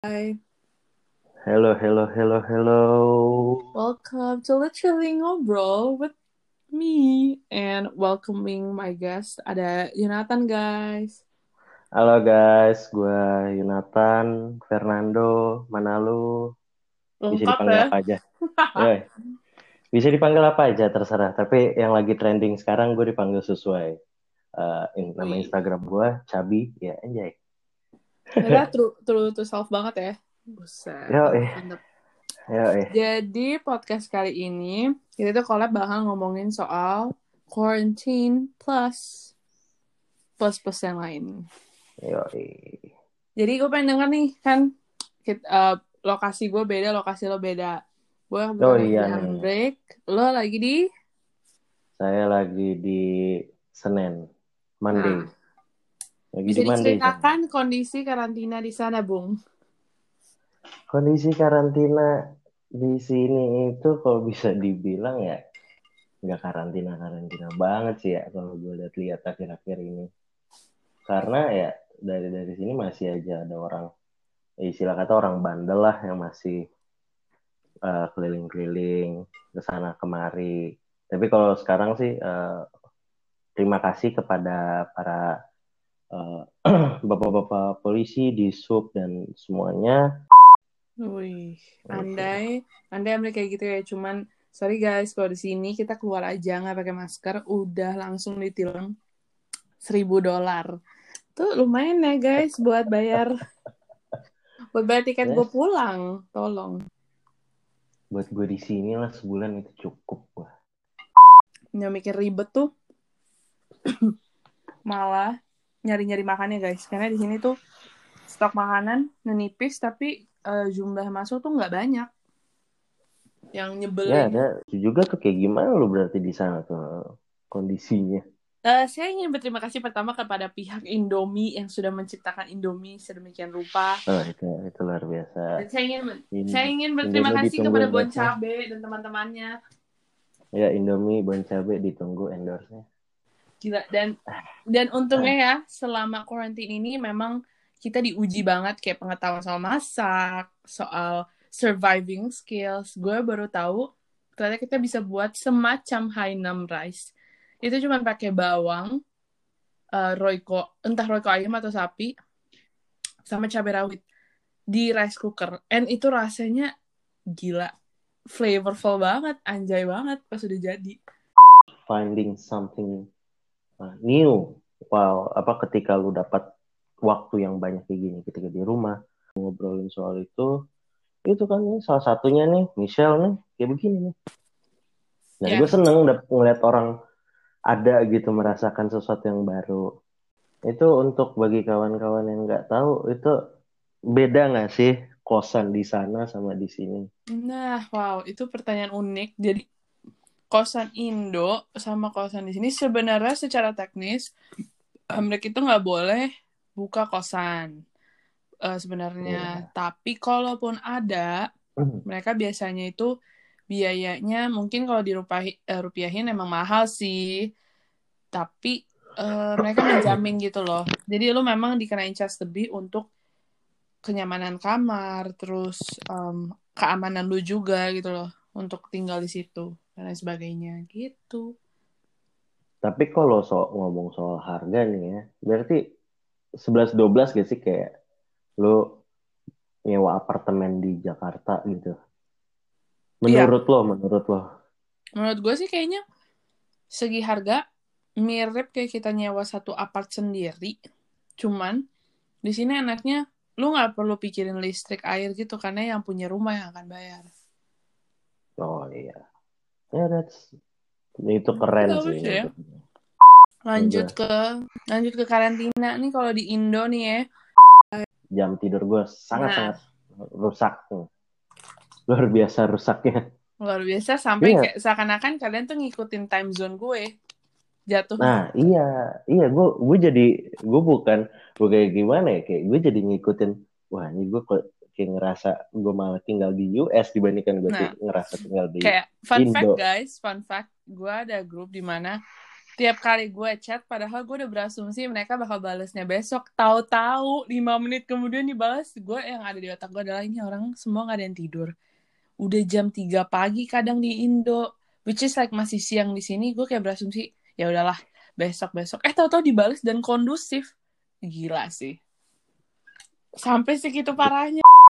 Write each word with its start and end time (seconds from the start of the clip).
Hai. 0.00 0.32
Hello, 1.44 1.76
hello, 1.76 2.08
hello, 2.08 2.40
hello. 2.40 2.82
Welcome 3.76 4.40
to 4.48 4.56
Literally 4.56 5.12
Ngobrol 5.20 6.00
with 6.00 6.16
me 6.72 7.36
and 7.52 7.92
welcoming 7.92 8.72
my 8.72 8.96
guest 8.96 9.44
ada 9.44 9.92
Yonatan 9.92 10.48
guys. 10.48 11.20
Halo 11.92 12.24
guys, 12.24 12.88
gue 12.88 13.60
Yunatan, 13.60 14.56
Fernando, 14.64 15.68
Manalu. 15.68 16.56
Bisa 17.20 17.44
dipanggil 17.52 17.76
ya. 17.76 17.84
apa 17.92 17.96
aja. 18.00 18.16
Bisa 20.00 20.08
dipanggil 20.08 20.40
apa 20.48 20.62
aja 20.72 20.88
terserah. 20.88 21.36
Tapi 21.36 21.76
yang 21.76 21.92
lagi 21.92 22.16
trending 22.16 22.56
sekarang 22.56 22.96
gue 22.96 23.12
dipanggil 23.12 23.44
sesuai 23.44 24.00
eh, 24.56 24.86
in- 24.96 25.12
nama. 25.12 25.36
Instagram 25.36 25.84
gue, 25.84 26.08
Cabi. 26.24 26.72
Ya, 26.80 26.96
anjay. 27.04 27.36
Ternyata 28.30 28.70
true, 28.70 28.92
true 29.02 29.30
to 29.34 29.42
self 29.42 29.66
banget 29.68 29.94
ya. 29.96 30.14
Buset. 30.46 31.08
Yo, 31.10 31.24
eh. 31.34 31.48
Yo, 32.50 32.64
eh. 32.74 32.86
Jadi 32.90 33.58
podcast 33.58 34.06
kali 34.06 34.34
ini 34.34 34.90
kita 35.14 35.34
tuh 35.34 35.46
collab 35.46 35.70
bakal 35.70 36.06
ngomongin 36.06 36.50
soal 36.50 37.14
quarantine 37.46 38.50
plus 38.56 39.30
plus 40.34 40.56
plus 40.58 40.78
yang 40.80 40.98
lain. 40.98 41.24
Yo, 42.00 42.22
eh. 42.32 42.94
Jadi 43.34 43.52
gue 43.58 43.68
pengen 43.68 43.94
denger 43.94 44.08
nih 44.10 44.28
kan 44.40 44.58
kit- 45.22 45.44
eh, 45.44 45.76
lokasi 46.00 46.48
gue 46.48 46.64
beda, 46.64 46.90
lokasi 46.90 47.28
lo 47.28 47.36
beda. 47.36 47.82
Gue 48.26 48.46
Oh, 48.62 48.78
iya 48.78 49.10
yang 49.10 49.36
nih. 49.36 49.40
break, 49.42 49.74
lo 50.06 50.30
lagi 50.30 50.58
di 50.58 50.76
Saya 52.00 52.24
lagi 52.30 52.80
di 52.80 53.02
Senin, 53.70 54.24
Monday. 54.80 55.20
Nah, 55.20 55.28
Lagi 56.30 56.46
bisa 56.46 56.62
di 56.62 56.66
diceritakan 56.70 57.38
kondisi 57.50 58.06
karantina 58.06 58.62
di 58.62 58.70
sana, 58.70 59.02
Bung? 59.02 59.34
Kondisi 60.86 61.34
karantina 61.34 62.22
di 62.70 63.02
sini 63.02 63.74
itu 63.74 63.98
kalau 63.98 64.22
bisa 64.22 64.54
dibilang 64.54 65.18
ya 65.18 65.42
nggak 66.20 66.38
karantina 66.38 66.94
karantina 66.94 67.48
banget 67.58 67.96
sih 67.98 68.12
ya 68.14 68.28
kalau 68.30 68.54
gue 68.54 68.78
lihat-lihat 68.78 69.26
akhir-akhir 69.26 69.78
ini. 69.82 70.06
Karena 71.02 71.50
ya 71.50 71.70
dari 71.98 72.30
dari 72.30 72.52
sini 72.54 72.72
masih 72.78 73.18
aja 73.18 73.42
ada 73.42 73.56
orang 73.58 73.90
ya 74.54 74.70
istilah 74.70 74.94
kata 74.94 75.12
orang 75.18 75.42
bandel 75.42 75.82
lah 75.82 75.98
yang 76.06 76.22
masih 76.22 76.70
eh, 77.82 78.06
keliling-keliling 78.14 79.26
ke 79.50 79.60
sana 79.66 79.98
kemari. 79.98 80.78
Tapi 81.10 81.26
kalau 81.26 81.58
sekarang 81.58 81.98
sih 81.98 82.14
eh, 82.14 82.60
terima 83.58 83.82
kasih 83.82 84.14
kepada 84.14 84.86
para 84.94 85.49
bapak-bapak 87.08 87.86
polisi 87.86 88.34
di 88.34 88.50
sub 88.50 88.90
dan 88.90 89.30
semuanya 89.38 90.26
Wih, 91.00 91.56
andai, 91.88 92.60
andai 92.92 93.16
ambil 93.16 93.32
kayak 93.32 93.56
gitu 93.56 93.64
ya. 93.64 93.80
Cuman, 93.80 94.28
sorry 94.52 94.76
guys, 94.76 95.16
kalau 95.16 95.32
di 95.32 95.38
sini 95.40 95.72
kita 95.72 95.96
keluar 95.96 96.28
aja 96.28 96.60
nggak 96.60 96.76
pakai 96.76 96.92
masker, 96.92 97.36
udah 97.48 97.96
langsung 97.96 98.36
ditilang 98.36 98.92
seribu 99.80 100.20
dolar. 100.20 100.76
Tuh 101.32 101.56
lumayan 101.56 102.04
ya 102.04 102.20
guys 102.20 102.60
buat 102.60 102.84
bayar, 102.84 103.32
buat 104.76 104.84
bayar 104.84 105.08
tiket 105.08 105.32
gue 105.32 105.46
pulang. 105.48 106.28
Tolong. 106.36 106.84
buat 108.10 108.26
gue 108.26 108.42
di 108.42 108.58
sini 108.58 108.98
lah 108.98 109.14
sebulan 109.14 109.62
itu 109.62 109.86
cukup 109.86 110.26
gua 110.34 110.50
Nggak 111.70 111.92
mikir 111.94 112.14
ribet 112.18 112.50
tuh, 112.52 112.74
malah 114.90 115.40
nyari-nyari 115.82 116.24
makannya 116.24 116.58
guys. 116.60 116.84
Karena 116.86 117.08
di 117.08 117.18
sini 117.18 117.36
tuh 117.40 117.56
stok 118.26 118.54
makanan 118.54 119.10
menipis, 119.26 119.80
tapi 119.80 120.24
eh, 120.24 120.66
jumlah 120.70 121.06
masuk 121.08 121.40
tuh 121.42 121.52
nggak 121.52 121.72
banyak. 121.72 122.08
Yang 123.50 123.70
Ya 123.74 123.80
nyebelin. 123.82 124.14
ada 124.30 124.44
itu 124.70 124.76
juga 124.90 125.02
tuh 125.02 125.18
kayak 125.18 125.36
gimana 125.36 125.74
lu 125.74 125.90
berarti 125.90 126.22
di 126.22 126.30
sana 126.30 126.62
tuh 126.62 127.18
kondisinya. 127.50 128.22
Eh, 128.60 128.84
saya 128.92 129.08
ingin 129.08 129.32
berterima 129.32 129.56
kasih 129.56 129.80
pertama 129.80 130.12
kepada 130.12 130.44
pihak 130.52 130.84
Indomie 130.84 131.56
yang 131.56 131.72
sudah 131.72 131.88
menciptakan 131.88 132.44
Indomie 132.52 133.00
sedemikian 133.00 133.48
rupa. 133.48 133.96
Oh 134.04 134.20
itu 134.20 134.44
itu 134.68 134.80
luar 134.84 135.00
biasa. 135.00 135.64
Dan 135.64 135.68
saya 135.72 135.82
ingin 135.88 136.02
Ini, 136.28 136.48
saya 136.52 136.66
ingin 136.68 136.92
berterima 136.92 137.32
Indomie 137.32 137.48
kasih 137.48 137.58
kepada 137.64 137.86
Bon. 137.88 138.08
Cabe 138.12 138.54
dan 138.68 138.78
teman-temannya. 138.84 139.50
Ya 140.52 140.68
Indomie 140.76 141.24
Bon 141.24 141.40
Cabe 141.40 141.80
ditunggu 141.80 142.28
endorse-nya. 142.28 142.84
Gila 143.60 143.84
dan 143.92 144.16
dan 144.64 144.88
untungnya 144.90 145.36
ya 145.36 145.54
selama 145.68 146.24
karantina 146.24 146.72
ini 146.80 146.96
memang 146.96 147.44
kita 147.80 148.00
diuji 148.00 148.40
banget 148.44 148.80
kayak 148.80 149.00
pengetahuan 149.00 149.44
soal 149.44 149.60
masak, 149.60 150.48
soal 150.64 151.28
surviving 151.52 152.32
skills. 152.32 152.96
Gue 152.96 153.20
baru 153.20 153.48
tahu 153.48 153.92
ternyata 154.36 154.56
kita 154.56 154.76
bisa 154.80 154.98
buat 155.04 155.36
semacam 155.36 156.08
Hainam 156.16 156.58
rice. 156.64 157.12
Itu 157.60 157.76
cuma 157.84 158.00
pakai 158.00 158.32
bawang, 158.32 159.04
eh, 159.92 160.14
royco, 160.16 160.80
entah 160.80 161.04
royco 161.04 161.28
ayam 161.28 161.52
atau 161.60 161.68
sapi, 161.68 162.16
sama 163.20 163.44
cabai 163.52 163.72
rawit 163.76 164.00
di 164.64 164.96
rice 164.96 165.20
cooker. 165.20 165.60
And 165.68 165.92
itu 165.92 166.08
rasanya 166.08 166.72
gila, 167.28 167.68
flavorful 168.24 168.96
banget, 168.96 169.36
anjay 169.44 169.84
banget 169.84 170.24
pas 170.24 170.40
udah 170.40 170.60
jadi. 170.60 170.94
Finding 171.84 172.40
something 172.40 173.04
uh, 173.80 173.96
new. 174.04 174.54
Wow, 174.88 175.32
apa 175.36 175.60
ketika 175.68 175.96
lu 175.96 176.12
dapat 176.12 176.52
waktu 177.00 177.44
yang 177.44 177.60
banyak 177.60 177.84
kayak 177.88 178.00
gini 178.00 178.18
ketika 178.24 178.48
di 178.48 178.60
rumah 178.60 179.00
ngobrolin 179.36 179.88
soal 179.88 180.20
itu 180.20 180.68
itu 181.24 181.44
kan 181.44 181.60
salah 181.84 182.00
satunya 182.00 182.48
nih 182.48 182.64
Michelle 182.80 183.16
nih 183.20 183.32
kayak 183.56 183.68
begini 183.76 183.98
nih. 184.08 184.14
Dan 185.40 185.48
Ya. 185.52 185.58
gue 185.60 185.68
seneng 185.68 186.04
udah 186.04 186.16
ngeliat 186.28 186.60
orang 186.64 187.00
ada 187.60 188.04
gitu 188.08 188.28
merasakan 188.32 188.88
sesuatu 188.88 189.24
yang 189.28 189.44
baru. 189.44 190.00
Itu 190.64 190.86
untuk 191.00 191.36
bagi 191.36 191.64
kawan-kawan 191.64 192.28
yang 192.28 192.44
nggak 192.48 192.68
tahu 192.68 193.08
itu 193.12 193.32
beda 194.00 194.52
nggak 194.52 194.70
sih 194.72 194.96
kosan 195.24 195.72
di 195.72 195.84
sana 195.84 196.24
sama 196.28 196.56
di 196.56 196.68
sini? 196.68 197.04
Nah, 197.32 197.84
wow, 197.92 198.24
itu 198.24 198.48
pertanyaan 198.48 198.92
unik. 198.92 199.30
Jadi 199.36 199.62
kosan 200.50 200.90
Indo 200.98 201.70
sama 201.78 202.10
kosan 202.10 202.50
di 202.50 202.52
sini 202.58 202.74
sebenarnya 202.74 203.38
secara 203.38 203.70
teknis 203.70 204.34
mereka 205.18 205.50
itu 205.50 205.58
nggak 205.62 205.82
boleh 205.82 206.30
buka 206.74 207.10
kosan 207.10 207.82
eh, 208.62 208.78
sebenarnya. 208.78 209.70
Tapi 209.74 210.14
kalaupun 210.20 210.78
ada, 210.82 211.50
mereka 212.06 212.36
biasanya 212.36 212.90
itu 212.90 213.18
biayanya 213.66 214.50
mungkin 214.50 214.86
kalau 214.86 215.02
dirupahi 215.02 215.58
eh, 215.66 215.80
rupiahin 215.82 216.30
emang 216.30 216.46
mahal 216.46 216.86
sih. 216.86 217.50
Tapi 218.30 218.86
eh, 219.18 219.54
mereka 219.58 219.82
menjamin 219.82 220.38
gitu 220.38 220.62
loh. 220.62 220.86
Jadi 221.10 221.34
lu 221.34 221.42
memang 221.42 221.74
dikenain 221.74 222.14
charge 222.14 222.38
lebih 222.46 222.70
untuk 222.70 223.10
kenyamanan 224.00 224.56
kamar, 224.56 225.36
terus 225.36 225.76
em, 226.08 226.48
keamanan 226.72 227.28
lu 227.28 227.36
juga 227.44 227.92
gitu 227.92 228.08
loh 228.08 228.32
untuk 228.56 228.88
tinggal 228.88 229.20
di 229.20 229.28
situ 229.28 229.76
dan 230.00 230.08
lain 230.08 230.16
sebagainya 230.16 230.74
gitu. 230.88 231.52
Tapi 232.80 233.12
kalau 233.12 233.44
so 233.44 233.68
ngomong 233.76 234.16
soal 234.16 234.40
harga 234.40 234.80
nih 234.88 235.04
ya, 235.04 235.20
berarti 235.44 235.92
11-12 236.56 237.36
gak 237.36 237.48
sih 237.52 237.60
kayak 237.60 238.00
lu 238.56 238.96
nyewa 239.84 240.16
apartemen 240.16 240.80
di 240.80 241.04
Jakarta 241.04 241.60
gitu? 241.68 241.92
Menurut 243.20 243.68
lo, 243.68 243.78
menurut 243.84 244.24
lo? 244.32 244.40
Menurut 245.12 245.38
gue 245.44 245.54
sih 245.60 245.68
kayaknya 245.68 246.00
segi 246.88 247.20
harga 247.20 247.68
mirip 248.16 248.72
kayak 248.72 248.96
kita 248.96 249.12
nyewa 249.12 249.44
satu 249.44 249.76
apart 249.76 250.16
sendiri. 250.16 250.80
Cuman 251.36 251.84
di 252.40 252.56
sini 252.56 252.80
enaknya 252.80 253.28
lu 253.60 253.76
nggak 253.76 253.92
perlu 253.92 254.16
pikirin 254.16 254.56
listrik 254.56 255.04
air 255.04 255.36
gitu 255.36 255.60
karena 255.60 255.92
yang 255.92 256.00
punya 256.00 256.32
rumah 256.32 256.56
yang 256.56 256.72
akan 256.72 256.88
bayar. 256.88 257.28
Oh 258.56 258.88
iya. 258.88 259.28
Ya, 259.90 260.04
that's 260.06 260.54
itu 261.18 261.50
keren 261.52 261.88
Bagus 261.92 262.04
sih. 262.06 262.22
ya. 262.22 262.44
Lanjut 263.60 264.08
ke 264.10 264.30
lanjut 264.88 265.14
ke 265.14 265.24
karantina 265.24 265.98
nih 265.98 266.10
kalau 266.10 266.32
di 266.32 266.48
Indo 266.48 266.86
nih 266.86 267.02
ya. 267.04 267.20
Jam 268.30 268.56
tidur 268.56 268.86
gue 268.86 269.02
Nah. 269.02 269.10
sangat-sangat 269.10 269.76
rusak. 270.32 270.74
Luar 272.06 272.24
biasa 272.26 272.64
rusaknya. 272.66 273.28
Luar 273.60 273.84
biasa 273.84 274.16
sampai 274.16 274.48
Iya. 274.50 274.60
kayak 274.64 274.76
seakan-akan 274.80 275.32
kalian 275.36 275.64
tuh 275.66 275.76
ngikutin 275.76 276.24
time 276.26 276.50
zone 276.50 276.78
gue. 276.78 277.02
Jatuh. 277.84 278.16
Nah 278.16 278.48
iya, 278.54 278.86
iya 279.26 279.46
gue 279.50 279.66
gue 279.76 279.96
jadi 280.00 280.26
gue 280.56 280.80
bukan 280.80 281.26
gue 281.58 281.68
kayak 281.68 281.90
gimana 281.92 282.28
ya 282.30 282.40
kayak 282.46 282.62
gue 282.64 282.78
jadi 282.80 283.00
ngikutin. 283.02 283.50
Wah 283.90 284.08
ini 284.08 284.30
gue 284.30 284.40
kok 284.40 284.62
kayak 285.00 285.16
ngerasa 285.16 285.50
gue 285.72 285.94
malah 285.96 286.20
tinggal 286.20 286.52
di 286.52 286.76
US 286.76 287.08
dibandingkan 287.16 287.56
gue 287.64 287.72
Nah. 287.72 287.96
ngerasa 287.96 288.36
tinggal 288.36 288.68
di 288.68 288.84
kayak 288.84 289.08
fun 289.24 289.48
Indo. 289.48 289.52
fact 289.56 289.72
guys, 289.80 290.10
fun 290.20 290.44
fact, 290.44 290.68
gue 290.84 291.08
ada 291.08 291.40
grup 291.40 291.72
di 291.72 291.80
mana 291.80 292.20
tiap 292.76 293.00
kali 293.00 293.32
gue 293.32 293.50
chat 293.60 293.80
padahal 293.88 294.24
gue 294.28 294.44
udah 294.44 294.50
berasumsi 294.52 295.08
mereka 295.08 295.40
bakal 295.40 295.56
balesnya 295.60 296.04
besok. 296.04 296.52
Tahu-tahu 296.52 297.48
lima 297.48 297.80
menit 297.80 298.04
kemudian 298.04 298.44
dibalas 298.44 298.92
gue 298.92 299.20
yang 299.24 299.40
ada 299.40 299.56
di 299.56 299.72
otak 299.72 299.88
gue 299.88 300.04
adalah 300.04 300.20
ini 300.20 300.40
orang 300.44 300.76
semua 300.76 301.08
nggak 301.08 301.16
ada 301.16 301.24
yang 301.24 301.36
tidur. 301.36 301.68
Udah 302.36 302.60
jam 302.68 302.92
3 302.92 303.24
pagi 303.24 303.64
kadang 303.64 304.00
di 304.04 304.24
Indo 304.24 304.76
which 305.08 305.24
is 305.24 305.32
like 305.40 305.52
masih 305.52 305.80
siang 305.80 306.12
di 306.12 306.20
sini 306.20 306.52
gue 306.52 306.68
kayak 306.68 306.84
berasumsi 306.84 307.32
ya 307.56 307.72
udahlah 307.72 307.96
besok 308.36 308.72
besok 308.76 309.00
eh 309.04 309.12
tahu-tahu 309.16 309.40
dibales 309.44 309.80
dan 309.80 310.00
kondusif. 310.04 310.72
Gila 311.20 311.68
sih. 311.68 312.00
Sampai 313.36 313.76
segitu 313.76 314.16
parahnya 314.16 314.64